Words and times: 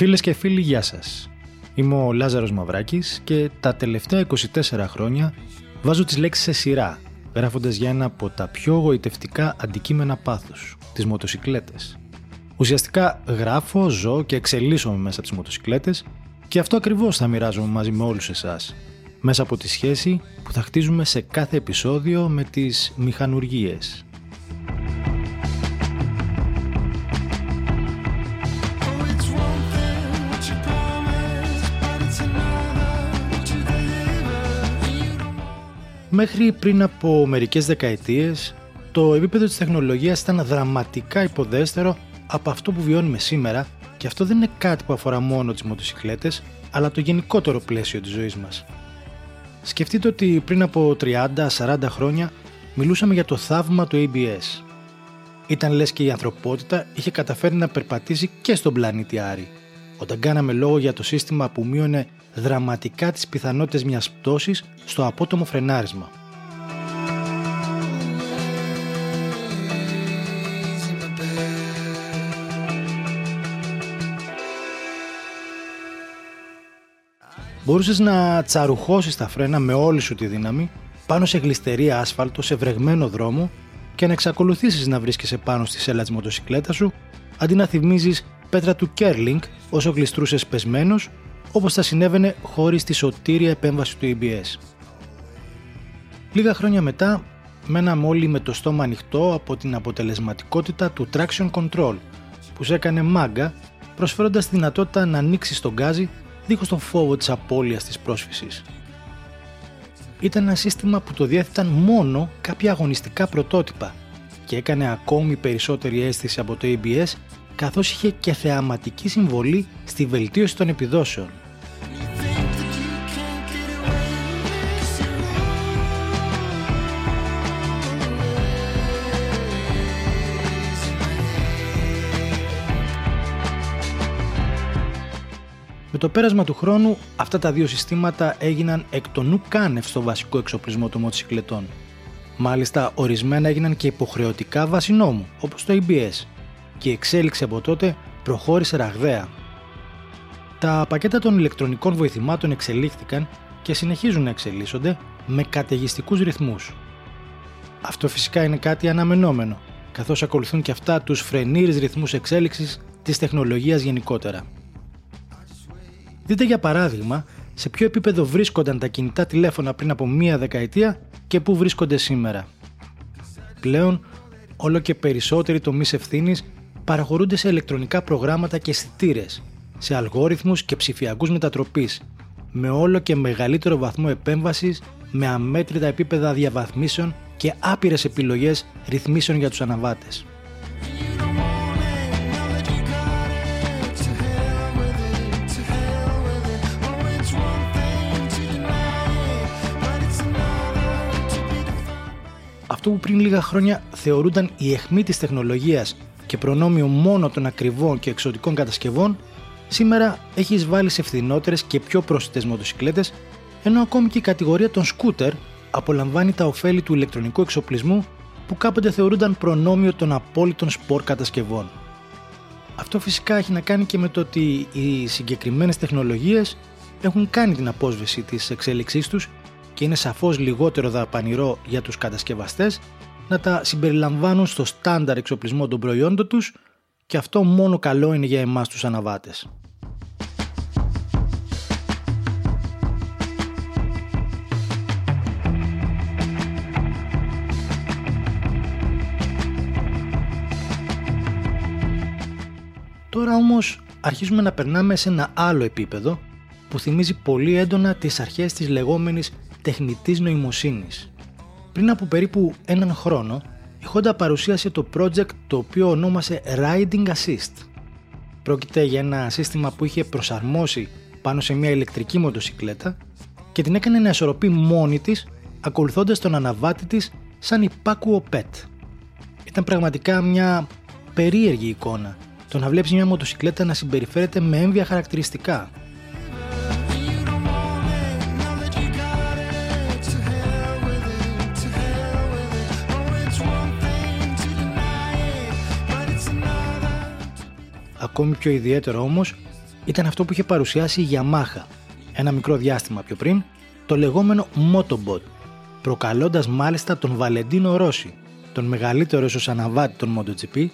Φίλες 0.00 0.20
και 0.20 0.32
φίλοι, 0.32 0.60
γεια 0.60 0.82
σας. 0.82 1.30
Είμαι 1.74 1.94
ο 1.94 2.12
Λάζαρος 2.12 2.52
Μαυράκης 2.52 3.20
και 3.24 3.50
τα 3.60 3.74
τελευταία 3.74 4.20
24 4.20 4.86
χρόνια 4.88 5.34
βάζω 5.82 6.04
τις 6.04 6.16
λέξεις 6.16 6.44
σε 6.44 6.52
σειρά, 6.52 6.98
γράφοντας 7.34 7.76
για 7.76 7.88
ένα 7.88 8.04
από 8.04 8.28
τα 8.28 8.48
πιο 8.48 8.74
γοητευτικά 8.74 9.56
αντικείμενα 9.60 10.16
πάθους, 10.16 10.76
τις 10.92 11.06
μοτοσυκλέτες. 11.06 11.98
Ουσιαστικά 12.56 13.20
γράφω, 13.26 13.88
ζω 13.88 14.22
και 14.22 14.36
εξελίσσομαι 14.36 14.96
μέσα 14.96 15.20
από 15.20 15.28
τις 15.28 15.36
μοτοσυκλέτες 15.36 16.04
και 16.48 16.58
αυτό 16.58 16.76
ακριβώς 16.76 17.16
θα 17.16 17.26
μοιράζομαι 17.26 17.68
μαζί 17.68 17.90
με 17.90 18.02
όλους 18.02 18.28
εσάς, 18.28 18.74
μέσα 19.20 19.42
από 19.42 19.56
τη 19.56 19.68
σχέση 19.68 20.20
που 20.42 20.52
θα 20.52 20.62
χτίζουμε 20.62 21.04
σε 21.04 21.20
κάθε 21.20 21.56
επεισόδιο 21.56 22.28
με 22.28 22.44
τις 22.44 22.92
μηχανουργίες. 22.96 24.04
Μέχρι 36.12 36.52
πριν 36.52 36.82
από 36.82 37.26
μερικές 37.26 37.66
δεκαετίες, 37.66 38.54
το 38.92 39.14
επίπεδο 39.14 39.44
της 39.44 39.56
τεχνολογίας 39.56 40.20
ήταν 40.20 40.44
δραματικά 40.44 41.22
υποδέστερο 41.22 41.96
από 42.26 42.50
αυτό 42.50 42.72
που 42.72 42.82
βιώνουμε 42.82 43.18
σήμερα 43.18 43.66
και 43.96 44.06
αυτό 44.06 44.24
δεν 44.24 44.36
είναι 44.36 44.48
κάτι 44.58 44.84
που 44.84 44.92
αφορά 44.92 45.20
μόνο 45.20 45.52
τις 45.52 45.62
μοτοσυκλέτες, 45.62 46.42
αλλά 46.70 46.90
το 46.90 47.00
γενικότερο 47.00 47.60
πλαίσιο 47.60 48.00
της 48.00 48.10
ζωής 48.10 48.36
μας. 48.36 48.64
Σκεφτείτε 49.62 50.08
ότι 50.08 50.42
πριν 50.44 50.62
από 50.62 50.96
30-40 51.00 51.76
χρόνια 51.82 52.32
μιλούσαμε 52.74 53.14
για 53.14 53.24
το 53.24 53.36
θαύμα 53.36 53.86
του 53.86 54.10
ABS. 54.14 54.62
Ήταν 55.46 55.72
λες 55.72 55.92
και 55.92 56.02
η 56.02 56.10
ανθρωπότητα 56.10 56.86
είχε 56.94 57.10
καταφέρει 57.10 57.54
να 57.54 57.68
περπατήσει 57.68 58.30
και 58.40 58.54
στον 58.54 58.72
πλανήτη 58.72 59.18
Άρη, 59.18 59.48
όταν 60.00 60.18
κάναμε 60.18 60.52
λόγο 60.52 60.78
για 60.78 60.92
το 60.92 61.02
σύστημα 61.02 61.48
που 61.50 61.64
μείωνε 61.64 62.06
δραματικά 62.34 63.12
τις 63.12 63.26
πιθανότητες 63.28 63.84
μιας 63.84 64.10
πτώσης 64.10 64.64
στο 64.84 65.06
απότομο 65.06 65.44
φρενάρισμα. 65.44 66.10
Μπορούσες 77.64 77.98
να 77.98 78.42
τσαρουχώσεις 78.42 79.16
τα 79.16 79.28
φρένα 79.28 79.58
με 79.58 79.72
όλη 79.72 80.00
σου 80.00 80.14
τη 80.14 80.26
δύναμη 80.26 80.70
πάνω 81.06 81.24
σε 81.24 81.38
γλιστερή 81.38 81.90
άσφαλτο 81.90 82.42
σε 82.42 82.54
βρεγμένο 82.54 83.08
δρόμο 83.08 83.50
και 83.94 84.06
να 84.06 84.12
εξακολουθήσεις 84.12 84.86
να 84.86 85.00
βρίσκεσαι 85.00 85.36
πάνω 85.36 85.64
στη 85.64 85.80
σέλα 85.80 86.00
της 86.00 86.10
μοτοσυκλέτας 86.10 86.76
σου 86.76 86.92
αντί 87.38 87.54
να 87.54 87.66
θυμίζεις 87.66 88.24
πέτρα 88.50 88.76
του 88.76 88.90
Κέρλινγκ 88.94 89.40
όσο 89.70 89.90
γλιστρούσες 89.90 90.46
πεσμένος 90.46 91.08
όπως 91.52 91.74
θα 91.74 91.82
συνέβαινε 91.82 92.34
χωρίς 92.42 92.84
τη 92.84 92.92
σωτήρια 92.92 93.50
επέμβαση 93.50 93.96
του 93.96 94.18
ABS. 94.20 94.58
Λίγα 96.32 96.54
χρόνια 96.54 96.82
μετά, 96.82 97.22
μέναμε 97.66 98.06
όλοι 98.06 98.26
με 98.26 98.40
το 98.40 98.52
στόμα 98.52 98.84
ανοιχτό 98.84 99.34
από 99.34 99.56
την 99.56 99.74
αποτελεσματικότητα 99.74 100.90
του 100.90 101.08
traction 101.14 101.50
control 101.50 101.96
που 102.54 102.64
σε 102.64 102.74
έκανε 102.74 103.02
μάγκα 103.02 103.52
προσφέροντας 103.96 104.48
τη 104.48 104.54
δυνατότητα 104.54 105.06
να 105.06 105.18
ανοίξει 105.18 105.62
τον 105.62 105.72
γκάζι 105.72 106.08
δίχως 106.46 106.68
τον 106.68 106.78
φόβο 106.78 107.16
της 107.16 107.30
απώλειας 107.30 107.84
της 107.84 107.98
πρόσφυσης. 107.98 108.62
Ήταν 110.20 110.42
ένα 110.42 110.54
σύστημα 110.54 111.00
που 111.00 111.12
το 111.12 111.24
διέθεταν 111.24 111.66
μόνο 111.66 112.30
κάποια 112.40 112.70
αγωνιστικά 112.70 113.26
πρωτότυπα 113.26 113.94
και 114.44 114.56
έκανε 114.56 114.90
ακόμη 114.90 115.36
περισσότερη 115.36 116.02
αίσθηση 116.02 116.40
από 116.40 116.56
το 116.56 116.66
ABS 116.66 117.12
καθώς 117.56 117.90
είχε 117.90 118.10
και 118.10 118.32
θεαματική 118.32 119.08
συμβολή 119.08 119.66
στη 119.84 120.06
βελτίωση 120.06 120.56
των 120.56 120.68
επιδόσεων. 120.68 121.28
Με 135.92 135.98
το 135.98 136.08
πέρασμα 136.08 136.44
του 136.44 136.54
χρόνου, 136.54 136.96
αυτά 137.16 137.38
τα 137.38 137.52
δύο 137.52 137.66
συστήματα 137.66 138.36
έγιναν 138.38 138.84
εκ 138.90 139.08
των 139.08 139.26
νου 139.26 139.42
κάνευ 139.48 139.86
στο 139.86 140.02
βασικό 140.02 140.38
εξοπλισμό 140.38 140.88
των 140.88 141.00
μοτοσυκλετών. 141.00 141.64
Μάλιστα, 142.36 142.92
ορισμένα 142.94 143.48
έγιναν 143.48 143.76
και 143.76 143.86
υποχρεωτικά 143.86 144.66
βάση 144.66 144.92
νόμου, 144.92 145.26
όπως 145.40 145.64
το 145.64 145.78
ABS, 145.78 146.26
και 146.80 146.88
η 146.88 146.92
εξέλιξη 146.92 147.44
από 147.44 147.60
τότε 147.60 147.96
προχώρησε 148.22 148.76
ραγδαία. 148.76 149.28
Τα 150.58 150.86
πακέτα 150.88 151.18
των 151.18 151.38
ηλεκτρονικών 151.38 151.94
βοηθημάτων 151.94 152.50
εξελίχθηκαν 152.50 153.28
και 153.62 153.74
συνεχίζουν 153.74 154.22
να 154.22 154.30
εξελίσσονται 154.30 154.98
με 155.26 155.42
καταιγιστικούς 155.42 156.20
ρυθμούς. 156.20 156.74
Αυτό 157.80 158.08
φυσικά 158.08 158.44
είναι 158.44 158.56
κάτι 158.56 158.88
αναμενόμενο, 158.88 159.58
καθώς 159.92 160.22
ακολουθούν 160.22 160.62
και 160.62 160.70
αυτά 160.70 161.02
τους 161.02 161.20
φρενήρες 161.20 161.78
ρυθμούς 161.78 162.14
εξέλιξης 162.14 162.80
της 163.02 163.18
τεχνολογίας 163.18 163.82
γενικότερα. 163.82 164.42
Δείτε 166.24 166.44
για 166.44 166.58
παράδειγμα 166.58 167.24
σε 167.54 167.68
ποιο 167.68 167.86
επίπεδο 167.86 168.24
βρίσκονταν 168.24 168.78
τα 168.78 168.86
κινητά 168.86 169.26
τηλέφωνα 169.26 169.74
πριν 169.74 169.90
από 169.90 170.06
μία 170.06 170.38
δεκαετία 170.38 171.00
και 171.26 171.40
πού 171.40 171.56
βρίσκονται 171.56 171.96
σήμερα. 171.96 172.46
Πλέον, 173.60 174.06
όλο 174.56 174.78
και 174.78 174.94
περισσότεροι 174.94 175.60
τομείς 175.60 175.92
ευθύνης 175.92 176.44
παραχωρούνται 176.84 177.36
σε 177.36 177.48
ηλεκτρονικά 177.48 178.02
προγράμματα 178.02 178.58
και 178.58 178.70
αισθητήρες, 178.70 179.42
σε 179.78 179.94
αλγόριθμους 179.94 180.62
και 180.62 180.76
ψηφιακούς 180.76 181.30
μετατροπής, 181.30 182.00
με 182.52 182.68
όλο 182.68 182.98
και 182.98 183.16
μεγαλύτερο 183.16 183.76
βαθμό 183.78 184.06
επέμβασης, 184.10 184.82
με 185.10 185.26
αμέτρητα 185.26 185.86
επίπεδα 185.86 186.32
διαβαθμίσεων 186.32 187.14
και 187.36 187.54
άπειρες 187.58 188.04
επιλογές 188.04 188.66
ρυθμίσεων 188.88 189.38
για 189.38 189.50
τους 189.50 189.60
αναβάτες. 189.60 190.24
αυτό 202.80 202.92
που 202.92 202.98
πριν 202.98 203.20
λίγα 203.20 203.42
χρόνια 203.42 203.82
θεωρούνταν 203.94 204.50
η 204.56 204.72
αιχμή 204.72 205.02
της 205.02 205.18
τεχνολογίας 205.18 205.96
και 206.30 206.38
προνόμιο 206.38 206.86
μόνο 206.86 207.28
των 207.30 207.46
ακριβών 207.46 207.98
και 207.98 208.10
εξωτικών 208.10 208.54
κατασκευών, 208.54 209.16
σήμερα 209.68 210.18
έχει 210.34 210.54
εισβάλει 210.54 210.88
σε 210.88 211.02
φθηνότερες 211.02 211.62
και 211.62 211.80
πιο 211.80 212.00
πρόσθετες 212.00 212.44
μοτοσυκλέτες, 212.44 213.12
ενώ 213.62 213.80
ακόμη 213.80 214.08
και 214.08 214.18
η 214.18 214.20
κατηγορία 214.20 214.70
των 214.70 214.84
σκούτερ 214.84 215.32
απολαμβάνει 215.70 216.32
τα 216.32 216.46
ωφέλη 216.46 216.82
του 216.82 216.94
ηλεκτρονικού 216.94 217.40
εξοπλισμού 217.40 218.04
που 218.46 218.56
κάποτε 218.56 218.90
θεωρούνταν 218.90 219.36
προνόμιο 219.38 219.94
των 219.94 220.12
απόλυτων 220.12 220.70
σπορ 220.70 221.02
κατασκευών. 221.02 221.70
Αυτό 222.76 223.00
φυσικά 223.00 223.36
έχει 223.36 223.52
να 223.52 223.60
κάνει 223.60 223.84
και 223.84 223.98
με 223.98 224.08
το 224.08 224.20
ότι 224.20 224.68
οι 224.72 225.06
συγκεκριμένες 225.06 225.76
τεχνολογίες 225.76 226.56
έχουν 227.02 227.30
κάνει 227.30 227.54
την 227.54 227.68
απόσβεση 227.68 228.22
της 228.22 228.50
εξέλιξής 228.50 229.08
τους 229.08 229.28
και 229.74 229.84
είναι 229.84 229.94
σαφώς 229.94 230.38
λιγότερο 230.38 230.90
δαπανηρό 230.90 231.58
για 231.66 231.82
τους 231.82 231.98
κατασκευαστές 231.98 232.80
να 233.30 233.40
τα 233.40 233.64
συμπεριλαμβάνουν 233.64 234.46
στο 234.46 234.64
στάνταρ 234.64 235.16
εξοπλισμό 235.16 235.68
των 235.68 235.80
προϊόντων 235.80 236.28
τους 236.28 236.54
και 237.06 237.16
αυτό 237.16 237.44
μόνο 237.44 237.78
καλό 237.78 238.12
είναι 238.14 238.26
για 238.26 238.40
εμάς 238.40 238.68
τους 238.68 238.84
αναβάτες. 238.84 239.48
Τώρα 253.08 253.34
όμως 253.34 253.80
αρχίζουμε 254.00 254.42
να 254.42 254.52
περνάμε 254.52 254.96
σε 254.96 255.08
ένα 255.08 255.30
άλλο 255.34 255.64
επίπεδο 255.64 256.20
που 256.68 256.78
θυμίζει 256.78 257.14
πολύ 257.14 257.56
έντονα 257.56 257.94
τις 257.94 258.20
αρχές 258.20 258.52
της 258.52 258.68
λεγόμενης 258.68 259.32
τεχνητής 259.62 260.20
νοημοσύνης. 260.20 261.10
Πριν 261.72 261.90
από 261.90 262.04
περίπου 262.04 262.54
έναν 262.64 262.94
χρόνο, 262.94 263.42
η 263.78 263.84
Honda 263.92 264.12
παρουσίασε 264.16 264.70
το 264.70 264.86
project 264.96 265.30
το 265.46 265.56
οποίο 265.56 265.90
ονόμασε 265.90 266.42
Riding 266.58 267.06
Assist. 267.06 267.52
Πρόκειται 268.42 268.82
για 268.82 269.00
ένα 269.00 269.30
σύστημα 269.30 269.70
που 269.70 269.84
είχε 269.84 270.04
προσαρμόσει 270.04 270.88
πάνω 271.22 271.40
σε 271.40 271.54
μια 271.54 271.70
ηλεκτρική 271.70 272.18
μοτοσυκλέτα 272.18 272.96
και 273.52 273.62
την 273.62 273.74
έκανε 273.74 273.98
να 273.98 274.08
ισορροπεί 274.08 274.48
μόνη 274.48 274.98
της 274.98 275.26
ακολουθώντας 275.60 276.18
τον 276.18 276.34
αναβάτη 276.34 276.86
της 276.86 277.12
σαν 277.38 277.62
υπάκουο 277.62 278.24
pet. 278.32 278.66
Ήταν 279.44 279.64
πραγματικά 279.64 280.22
μια 280.22 280.66
περίεργη 281.14 281.68
εικόνα 281.68 282.16
το 282.48 282.58
να 282.58 282.68
βλέπεις 282.68 282.92
μια 282.92 283.06
μοτοσυκλέτα 283.06 283.64
να 283.64 283.74
συμπεριφέρεται 283.74 284.40
με 284.40 284.58
έμβια 284.58 284.84
χαρακτηριστικά 284.84 285.70
Ακόμη 298.20 298.36
πιο 298.36 298.50
ιδιαίτερο 298.50 299.02
όμως 299.02 299.34
ήταν 299.84 300.06
αυτό 300.06 300.24
που 300.24 300.32
είχε 300.32 300.44
παρουσιάσει 300.44 301.00
η 301.00 301.08
Yamaha 301.12 301.62
ένα 302.12 302.32
μικρό 302.32 302.56
διάστημα 302.56 303.02
πιο 303.02 303.16
πριν, 303.16 303.42
το 303.86 303.96
λεγόμενο 303.96 304.46
Motobot, 304.74 305.20
προκαλώντας 305.82 306.48
μάλιστα 306.48 306.98
τον 306.98 307.16
Βαλεντίνο 307.16 307.76
Ρώση, 307.76 308.14
τον 308.52 308.64
μεγαλύτερο 308.64 309.24
ίσως 309.24 309.48
αναβάτη 309.48 309.96
των 309.96 310.18
MotoGP, 310.18 310.66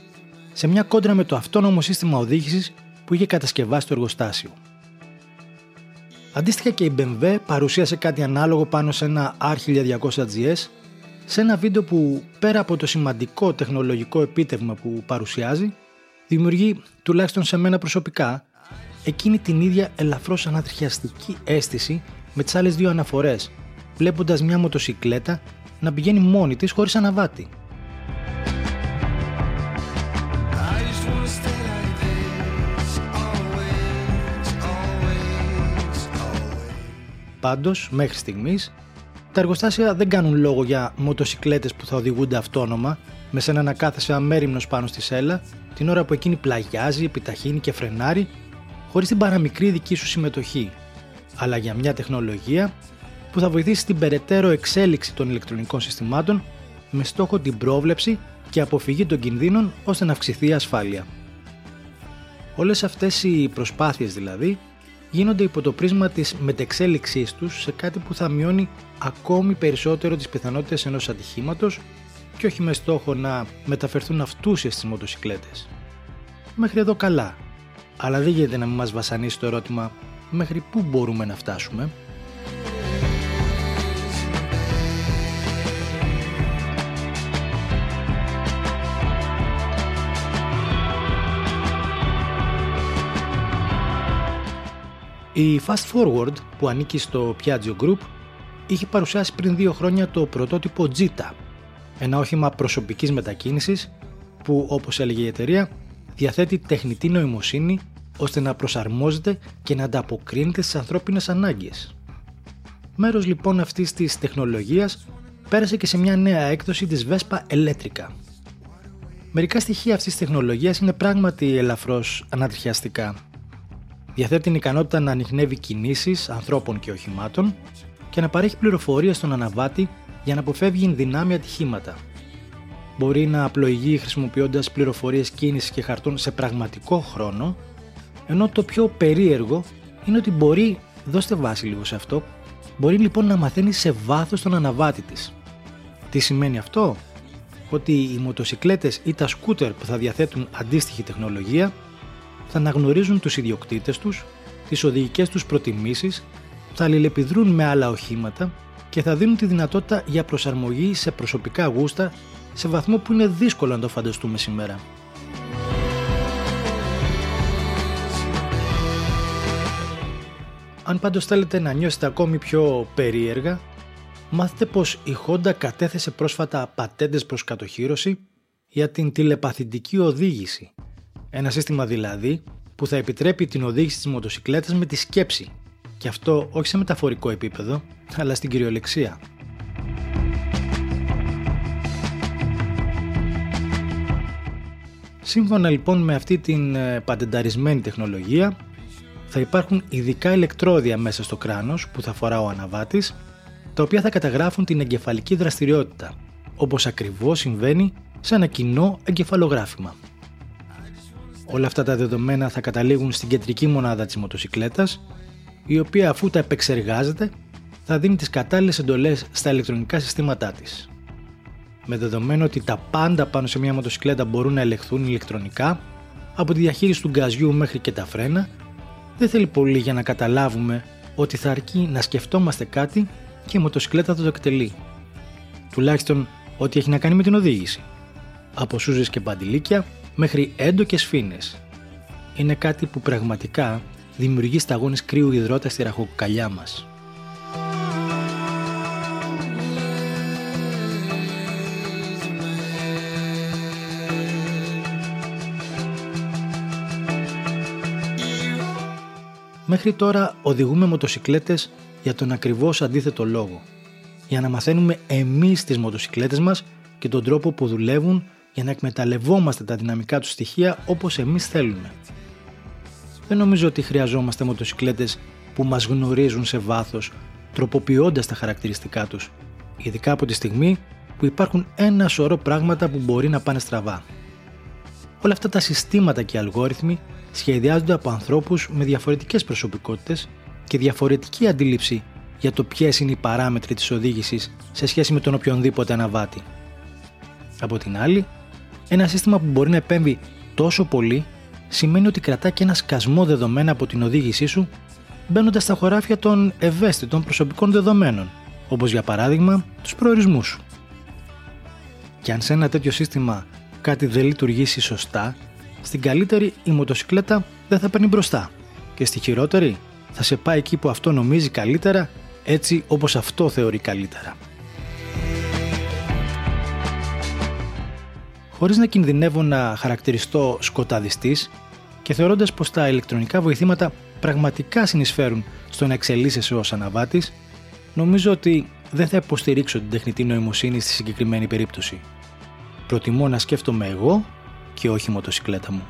σε 0.53 0.67
μια 0.67 0.83
κόντρα 0.83 1.15
με 1.15 1.25
το 1.25 1.37
αυτόνομο 1.37 1.81
σύστημα 1.81 2.19
οδήγησης 2.19 2.75
που 3.05 3.15
είχε 3.15 3.27
κατασκευάσει 3.27 3.87
το 3.87 3.95
εργοστάσιο. 3.95 4.51
Αντίστοιχα 6.33 6.71
και 6.71 6.85
η 6.85 6.95
BMW 6.99 7.37
παρουσίασε 7.47 7.97
κάτι 7.97 8.23
ανάλογο 8.23 8.67
πάνω 8.67 8.93
σε 8.93 9.05
ένα 9.05 9.37
R1200GS 9.41 10.69
σε 11.25 11.41
ένα 11.41 11.57
βίντεο 11.57 11.83
που 11.83 12.23
πέρα 12.39 12.61
από 12.61 12.77
το 12.77 12.87
σημαντικό 12.87 13.53
τεχνολογικό 13.53 14.23
επίτευγμα 14.23 14.75
που 14.75 15.03
παρουσιάζει 15.07 15.75
δημιουργεί 16.29 16.83
τουλάχιστον 17.03 17.45
σε 17.45 17.57
μένα 17.57 17.79
προσωπικά 17.79 18.45
εκείνη 19.05 19.39
την 19.39 19.61
ίδια 19.61 19.89
ελαφρώς 19.97 20.47
ανατριχιαστική 20.47 21.37
αίσθηση 21.45 22.03
με 22.35 22.43
τις 22.43 22.55
άλλες 22.55 22.77
δύο 22.77 22.91
αναφορές 22.91 23.51
βλέποντας 23.97 24.43
μια 24.43 24.59
μοτοσυκλέτα 24.59 25.41
να 25.81 25.93
πηγαίνει 25.93 26.19
μόνη 26.19 26.57
της 26.57 26.71
χωρίς 26.71 26.97
αναβάτη. 26.97 27.49
Πάντως, 37.41 37.89
μέχρι 37.91 38.17
στιγμής, 38.17 38.73
τα 39.37 39.43
εργοστάσια 39.43 39.95
δεν 39.95 40.09
κάνουν 40.09 40.37
λόγο 40.37 40.65
για 40.65 40.93
μοτοσυκλέτες 40.97 41.75
που 41.75 41.87
θα 41.87 41.97
οδηγούνται 41.97 42.37
αυτόνομα, 42.37 42.99
με 43.31 43.41
σένα 43.41 43.63
να 43.63 43.73
κάθεσαι 43.73 44.13
αμέριμνος 44.13 44.67
πάνω 44.67 44.87
στη 44.87 45.01
σέλα, 45.01 45.41
την 45.75 45.89
ώρα 45.89 46.05
που 46.05 46.13
εκείνη 46.13 46.37
πλαγιάζει, 46.37 47.05
επιταχύνει 47.05 47.61
και 47.61 47.73
φρενάρει, 47.73 48.29
χωρίς 48.93 49.09
την 49.09 49.19
παραμικρή 49.19 49.71
δική 49.71 49.95
σου 49.95 50.07
συμμετοχή, 50.07 50.71
αλλά 51.37 51.57
για 51.57 51.75
μια 51.75 51.95
τεχνολογία 51.95 52.73
που 53.33 53.41
θα 53.41 53.51
βοηθήσει 53.51 53.87
την 53.87 53.99
περαιτέρω 53.99 54.49
εξέλιξη 54.49 55.15
των 55.15 55.31
ηλεκτρονικών 55.31 55.81
συστημάτων 55.81 56.43
με 56.91 57.05
στόχο 57.05 57.39
την 57.39 57.59
πρόβλεψη 57.59 58.19
και 58.51 58.61
αποφυγή 58.61 59.07
των 59.07 59.19
κινδύνων 59.19 59.73
ώστε 59.85 60.05
να 60.05 60.13
αυξηθεί 60.13 60.47
η 60.47 60.53
ασφάλεια. 60.53 61.07
Όλες 62.57 62.85
αυτές 62.85 63.23
οι 63.23 63.51
προσπάθειες 63.55 64.15
δηλαδή 64.15 64.59
γίνονται 65.17 65.43
υπό 65.43 65.61
το 65.61 65.73
πρίσμα 65.73 66.09
της 66.09 66.35
μετεξέλιξής 66.35 67.33
τους 67.33 67.63
σε 67.63 67.73
κάτι 67.73 67.99
που 67.99 68.15
θα 68.15 68.29
μειώνει 68.29 68.69
ακόμη 68.99 69.55
περισσότερο 69.55 70.17
τις 70.17 70.29
πιθανότητες 70.29 70.87
ενός 70.87 71.09
ατυχήματος 71.09 71.81
και 72.39 72.47
όχι 72.47 72.63
με 72.63 72.73
στόχο 72.73 73.15
να 73.15 73.47
μεταφερθούν 73.65 74.21
αυτούσιες 74.21 74.73
στις 74.73 74.85
μοτοσυκλέτες. 74.85 75.69
Μέχρι 76.55 76.81
εδώ 76.81 76.95
καλά, 76.95 77.37
αλλά 77.97 78.21
δεν 78.21 78.29
γίνεται 78.29 78.57
να 78.57 78.67
μην 78.67 78.75
μας 78.75 78.93
βασανίσει 78.93 79.39
το 79.39 79.47
ερώτημα 79.47 79.93
μέχρι 80.31 80.65
πού 80.71 80.83
μπορούμε 80.83 81.25
να 81.25 81.35
φτάσουμε. 81.35 81.91
Η 95.39 95.61
Fast 95.67 95.93
Forward 95.93 96.33
που 96.59 96.69
ανήκει 96.69 96.99
στο 96.99 97.37
Piaggio 97.45 97.77
Group 97.81 97.99
είχε 98.67 98.87
παρουσιάσει 98.87 99.35
πριν 99.35 99.57
δύο 99.57 99.73
χρόνια 99.73 100.09
το 100.09 100.27
πρωτότυπο 100.27 100.89
Jita, 100.99 101.31
ένα 101.99 102.19
όχημα 102.19 102.51
προσωπικής 102.51 103.13
μετακίνησης 103.13 103.93
που 104.45 104.67
όπως 104.69 105.01
έλεγε 105.01 105.23
η 105.23 105.27
εταιρεία 105.27 105.69
διαθέτει 106.15 106.59
τεχνητή 106.59 107.09
νοημοσύνη 107.09 107.81
ώστε 108.19 108.41
να 108.41 108.55
προσαρμόζεται 108.55 109.39
και 109.63 109.75
να 109.75 109.85
ανταποκρίνεται 109.85 110.63
στις 110.63 110.75
ανθρώπινες 110.75 111.29
ανάγκες. 111.29 111.95
Μέρος 112.97 113.27
λοιπόν 113.27 113.61
αυτής 113.61 113.93
της 113.93 114.19
τεχνολογίας 114.19 115.07
πέρασε 115.49 115.77
και 115.77 115.87
σε 115.87 115.99
μια 115.99 116.17
νέα 116.17 116.43
έκδοση 116.43 116.87
της 116.87 117.07
Vespa 117.11 117.39
Electrica. 117.51 118.07
Μερικά 119.33 119.61
στοιχεία 119.61 119.95
αυτής 119.95 120.17
της 120.17 120.27
τεχνολογίας 120.27 120.79
είναι 120.79 120.93
πράγματι 120.93 121.57
ελαφρώς 121.57 122.25
ανατριχιαστικά 122.29 123.15
διαθέτει 124.17 124.43
την 124.43 124.55
ικανότητα 124.55 125.01
να 125.01 125.11
ανοιχνεύει 125.11 125.59
κινήσεις 125.59 126.29
ανθρώπων 126.29 126.79
και 126.79 126.91
οχημάτων 126.91 127.55
και 128.11 128.21
να 128.21 128.29
παρέχει 128.29 128.57
πληροφορίες 128.57 129.17
στον 129.17 129.33
αναβάτη 129.33 129.89
για 130.25 130.35
να 130.35 130.41
αποφεύγει 130.41 130.93
δυνάμει 130.93 131.35
ατυχήματα. 131.35 131.97
Μπορεί 132.99 133.27
να 133.27 133.45
απλοηγεί 133.45 133.99
χρησιμοποιώντας 133.99 134.71
πληροφορίες 134.71 135.31
κίνησης 135.31 135.71
και 135.71 135.83
χαρτών 135.83 136.19
σε 136.19 136.31
πραγματικό 136.31 136.99
χρόνο, 136.99 137.57
ενώ 138.27 138.49
το 138.49 138.63
πιο 138.63 138.89
περίεργο 138.89 139.65
είναι 140.05 140.19
ότι 140.19 140.31
μπορεί, 140.31 140.79
δώστε 141.05 141.35
βάση 141.35 141.67
λίγο 141.67 141.85
σε 141.85 141.95
αυτό, 141.95 142.23
μπορεί 142.77 142.99
λοιπόν 142.99 143.27
να 143.27 143.37
μαθαίνει 143.37 143.73
σε 143.73 143.93
βάθος 143.93 144.43
τον 144.43 144.55
αναβάτη 144.55 145.03
της. 145.03 145.33
Τι 146.11 146.19
σημαίνει 146.19 146.59
αυτό; 146.59 146.97
Ότι 147.71 147.93
οι 147.93 148.19
μοτοσυκλέτες 148.23 149.01
ή 149.05 149.15
τα 149.15 149.27
σκούτερ 149.27 149.73
που 149.73 149.85
θα 149.85 149.97
διαθέτουν 149.97 150.49
αντίστοιχη 150.53 151.03
τεχνολογία 151.03 151.73
θα 152.49 152.59
αναγνωρίζουν 152.59 153.21
τους 153.21 153.37
ιδιοκτήτες 153.37 153.99
τους, 153.99 154.25
τις 154.69 154.85
οδηγικές 154.85 155.29
τους 155.29 155.47
προτιμήσεις, 155.47 156.25
θα 156.75 156.85
αλληλεπιδρούν 156.85 157.49
με 157.49 157.65
άλλα 157.65 157.91
οχήματα 157.91 158.53
και 158.91 159.03
θα 159.03 159.17
δίνουν 159.17 159.37
τη 159.37 159.47
δυνατότητα 159.47 160.03
για 160.07 160.25
προσαρμογή 160.25 160.95
σε 160.95 161.11
προσωπικά 161.11 161.67
γούστα 161.67 162.13
σε 162.55 162.69
βαθμό 162.69 162.99
που 162.99 163.13
είναι 163.13 163.27
δύσκολο 163.27 163.73
να 163.73 163.81
το 163.81 163.89
φανταστούμε 163.89 164.39
σήμερα. 164.39 164.81
Αν 170.83 170.99
πάντως 170.99 171.27
θέλετε 171.27 171.59
να 171.59 171.73
νιώσετε 171.73 172.07
ακόμη 172.07 172.39
πιο 172.39 172.87
περίεργα, 172.95 173.61
μάθετε 174.31 174.67
πως 174.67 174.99
η 175.05 175.17
Honda 175.27 175.53
κατέθεσε 175.59 176.11
πρόσφατα 176.11 176.73
πατέντες 176.75 177.27
προς 177.27 177.45
κατοχύρωση 177.45 178.19
για 178.69 178.91
την 178.91 179.13
τηλεπαθητική 179.13 179.99
οδήγηση 179.99 180.75
ένα 181.31 181.51
σύστημα 181.51 181.87
δηλαδή 181.87 182.43
που 182.75 182.87
θα 182.87 182.97
επιτρέπει 182.97 183.47
την 183.47 183.63
οδήγηση 183.63 183.97
της 183.97 184.07
μοτοσυκλέτας 184.07 184.75
με 184.75 184.87
τη 184.87 184.97
σκέψη 184.97 185.49
και 185.99 186.09
αυτό 186.09 186.49
όχι 186.51 186.67
σε 186.67 186.77
μεταφορικό 186.77 187.31
επίπεδο, 187.31 187.83
αλλά 188.17 188.35
στην 188.35 188.51
κυριολεξία. 188.51 189.21
Σύμφωνα 195.23 195.71
λοιπόν 195.71 196.03
με 196.03 196.15
αυτή 196.15 196.39
την 196.39 196.75
ε, 196.75 197.01
πατενταρισμένη 197.01 197.81
τεχνολογία 197.81 198.57
θα 199.27 199.41
υπάρχουν 199.41 199.83
ειδικά 199.89 200.33
ηλεκτρόδια 200.33 200.99
μέσα 200.99 201.23
στο 201.23 201.37
κράνος 201.37 201.89
που 201.89 202.03
θα 202.03 202.13
φορά 202.13 202.41
ο 202.41 202.49
αναβάτης 202.49 203.15
τα 203.75 203.83
οποία 203.83 204.01
θα 204.01 204.09
καταγράφουν 204.09 204.65
την 204.65 204.81
εγκεφαλική 204.81 205.35
δραστηριότητα 205.35 206.15
όπως 206.57 206.87
ακριβώς 206.87 207.39
συμβαίνει 207.39 207.93
σε 208.21 208.35
ένα 208.35 208.47
κοινό 208.47 208.99
εγκεφαλογράφημα. 209.05 209.95
Όλα 211.47 211.67
αυτά 211.67 211.83
τα 211.83 211.97
δεδομένα 211.97 212.49
θα 212.49 212.61
καταλήγουν 212.61 213.13
στην 213.13 213.29
κεντρική 213.29 213.67
μονάδα 213.67 214.07
της 214.07 214.17
μοτοσυκλέτας, 214.17 215.01
η 215.67 215.79
οποία 215.79 216.11
αφού 216.11 216.31
τα 216.31 216.39
επεξεργάζεται 216.39 217.31
θα 217.85 217.99
δίνει 217.99 218.17
τις 218.17 218.31
κατάλληλες 218.31 218.79
εντολές 218.79 219.27
στα 219.33 219.51
ηλεκτρονικά 219.51 219.99
συστήματά 220.01 220.53
της. 220.53 220.89
Με 221.87 221.97
δεδομένο 221.97 222.45
ότι 222.45 222.63
τα 222.63 222.77
πάντα 222.91 223.27
πάνω 223.27 223.47
σε 223.47 223.59
μια 223.59 223.75
μοτοσυκλέτα 223.75 224.25
μπορούν 224.25 224.53
να 224.53 224.61
ελεγχθούν 224.61 225.07
ηλεκτρονικά, 225.07 225.81
από 226.35 226.53
τη 226.53 226.61
διαχείριση 226.61 227.03
του 227.03 227.09
γκαζιού 227.09 227.53
μέχρι 227.53 227.79
και 227.79 227.93
τα 227.93 228.05
φρένα, 228.05 228.49
δεν 229.19 229.29
θέλει 229.29 229.47
πολύ 229.47 229.79
για 229.79 229.93
να 229.93 230.03
καταλάβουμε 230.03 230.85
ότι 231.15 231.37
θα 231.37 231.51
αρκεί 231.51 231.89
να 231.93 232.01
σκεφτόμαστε 232.01 232.65
κάτι 232.65 233.09
και 233.47 233.59
η 233.59 233.61
μοτοσυκλέτα 233.61 234.15
θα 234.15 234.23
το 234.23 234.29
εκτελεί. 234.29 234.73
Τουλάχιστον 235.73 236.29
ό,τι 236.59 236.79
έχει 236.79 236.91
να 236.91 236.99
κάνει 236.99 237.15
με 237.15 237.23
την 237.23 237.35
οδήγηση. 237.35 237.83
Από 238.55 238.79
σούζες 238.79 239.11
και 239.11 239.21
παντιλίκια 239.21 239.85
μέχρι 240.17 240.53
έντοκες 240.57 241.05
φίνες. 241.05 241.57
Είναι 242.37 242.55
κάτι 242.55 242.87
που 242.87 243.01
πραγματικά 243.01 243.83
δημιουργεί 244.17 244.59
σταγόνες 244.59 245.05
κρύου 245.05 245.33
υδρότα 245.33 245.69
στη 245.69 245.83
ραχοκοκαλιά 245.83 246.49
μας. 246.49 246.87
Μέχρι 259.69 259.93
τώρα 259.93 260.35
οδηγούμε 260.43 260.87
μοτοσυκλέτες 260.87 261.71
για 262.03 262.15
τον 262.15 262.33
ακριβώς 262.33 262.83
αντίθετο 262.83 263.25
λόγο. 263.25 263.63
Για 264.29 264.41
να 264.41 264.49
μαθαίνουμε 264.49 264.99
εμείς 265.07 265.65
τις 265.65 265.79
μοτοσυκλέτες 265.79 266.39
μας 266.39 266.65
και 266.99 267.09
τον 267.09 267.25
τρόπο 267.25 267.53
που 267.53 267.67
δουλεύουν 267.67 268.25
για 268.57 268.65
να 268.65 268.71
εκμεταλλευόμαστε 268.71 269.65
τα 269.65 269.77
δυναμικά 269.77 270.21
του 270.21 270.27
στοιχεία 270.27 270.79
όπως 270.87 271.19
εμείς 271.19 271.47
θέλουμε. 271.47 271.93
Δεν 273.29 273.39
νομίζω 273.39 273.67
ότι 273.67 273.83
χρειαζόμαστε 273.83 274.45
μοτοσυκλέτες 274.45 275.19
που 275.55 275.65
μας 275.65 275.85
γνωρίζουν 275.85 276.45
σε 276.45 276.59
βάθος, 276.59 277.13
τροποποιώντας 277.53 278.27
τα 278.27 278.35
χαρακτηριστικά 278.35 279.07
τους, 279.07 279.31
ειδικά 279.77 280.13
από 280.13 280.27
τη 280.27 280.35
στιγμή 280.35 280.79
που 281.19 281.27
υπάρχουν 281.27 281.67
ένα 281.77 282.09
σωρό 282.09 282.37
πράγματα 282.37 282.89
που 282.89 282.99
μπορεί 282.99 283.29
να 283.29 283.41
πάνε 283.41 283.59
στραβά. 283.59 284.03
Όλα 285.23 285.33
αυτά 285.33 285.49
τα 285.49 285.61
συστήματα 285.61 286.23
και 286.23 286.37
οι 286.37 286.41
αλγόριθμοι 286.41 286.99
σχεδιάζονται 287.33 287.93
από 287.93 288.11
ανθρώπους 288.11 288.69
με 288.73 288.85
διαφορετικές 288.85 289.45
προσωπικότητες 289.45 290.29
και 290.65 290.79
διαφορετική 290.79 291.49
αντίληψη 291.49 292.03
για 292.39 292.53
το 292.53 292.65
ποιες 292.65 293.01
είναι 293.01 293.11
οι 293.11 293.17
παράμετροι 293.17 293.75
της 293.75 293.91
οδήγησης 293.91 294.57
σε 294.73 294.87
σχέση 294.87 295.13
με 295.13 295.21
τον 295.21 295.35
οποιονδήποτε 295.35 295.93
αναβάτη. 295.93 296.43
Από 297.61 297.79
την 297.79 297.97
άλλη, 297.97 298.27
ένα 298.89 299.07
σύστημα 299.07 299.39
που 299.39 299.47
μπορεί 299.47 299.71
να 299.71 299.77
επέμβει 299.77 300.19
τόσο 300.55 300.85
πολύ 300.85 301.25
σημαίνει 301.69 302.07
ότι 302.07 302.21
κρατά 302.21 302.51
και 302.51 302.63
ένα 302.63 302.75
σκασμό 302.75 303.25
δεδομένα 303.25 303.73
από 303.73 303.87
την 303.87 304.03
οδήγησή 304.03 304.47
σου 304.47 304.69
μπαίνοντας 305.29 305.63
στα 305.63 305.75
χωράφια 305.75 306.19
των 306.19 306.53
ευαίσθητων 306.59 307.25
προσωπικών 307.25 307.71
δεδομένων, 307.71 308.31
όπως 308.69 308.91
για 308.91 309.03
παράδειγμα 309.03 309.65
τους 309.83 309.95
προορισμούς 309.95 310.47
σου. 310.47 310.61
Και 312.23 312.33
αν 312.33 312.41
σε 312.41 312.53
ένα 312.53 312.69
τέτοιο 312.69 312.91
σύστημα 312.91 313.47
κάτι 313.81 314.07
δεν 314.07 314.25
λειτουργήσει 314.25 314.81
σωστά, 314.81 315.37
στην 315.83 316.01
καλύτερη 316.01 316.53
η 316.65 316.71
μοτοσυκλέτα 316.71 317.45
δεν 317.69 317.79
θα 317.79 317.89
παίρνει 317.89 318.07
μπροστά 318.07 318.51
και 318.95 319.05
στη 319.05 319.21
χειρότερη 319.21 319.77
θα 320.13 320.23
σε 320.23 320.37
πάει 320.37 320.59
εκεί 320.59 320.77
που 320.77 320.89
αυτό 320.89 321.13
νομίζει 321.13 321.49
καλύτερα 321.49 322.09
έτσι 322.45 322.85
όπως 322.87 323.17
αυτό 323.17 323.49
θεωρεί 323.49 323.79
καλύτερα. 323.79 324.37
Χωρίς 328.59 328.77
να 328.77 328.87
κινδυνεύω 328.87 329.43
να 329.43 329.75
χαρακτηριστώ 329.79 330.59
σκοταδιστής 330.61 331.51
και 332.03 332.15
θεωρώντας 332.15 332.53
πως 332.53 332.71
τα 332.71 332.89
ηλεκτρονικά 332.89 333.41
βοηθήματα 333.41 333.93
πραγματικά 334.21 334.87
συνεισφέρουν 334.87 335.45
στο 335.71 335.87
να 335.87 335.95
εξελίσσεσαι 335.95 336.55
ως 336.55 336.73
αναβάτης, 336.73 337.33
νομίζω 337.95 338.31
ότι 338.31 338.71
δεν 338.91 339.09
θα 339.09 339.17
υποστηρίξω 339.17 339.79
την 339.79 339.91
τεχνητή 339.91 340.25
νοημοσύνη 340.25 340.81
στη 340.81 340.93
συγκεκριμένη 340.93 341.47
περίπτωση. 341.47 342.01
Προτιμώ 342.87 343.29
να 343.29 343.39
σκέφτομαι 343.39 343.87
εγώ 343.87 344.25
και 344.75 344.91
όχι 344.91 345.11
η 345.11 345.13
μοτοσυκλέτα 345.13 345.73
μου. 345.73 345.83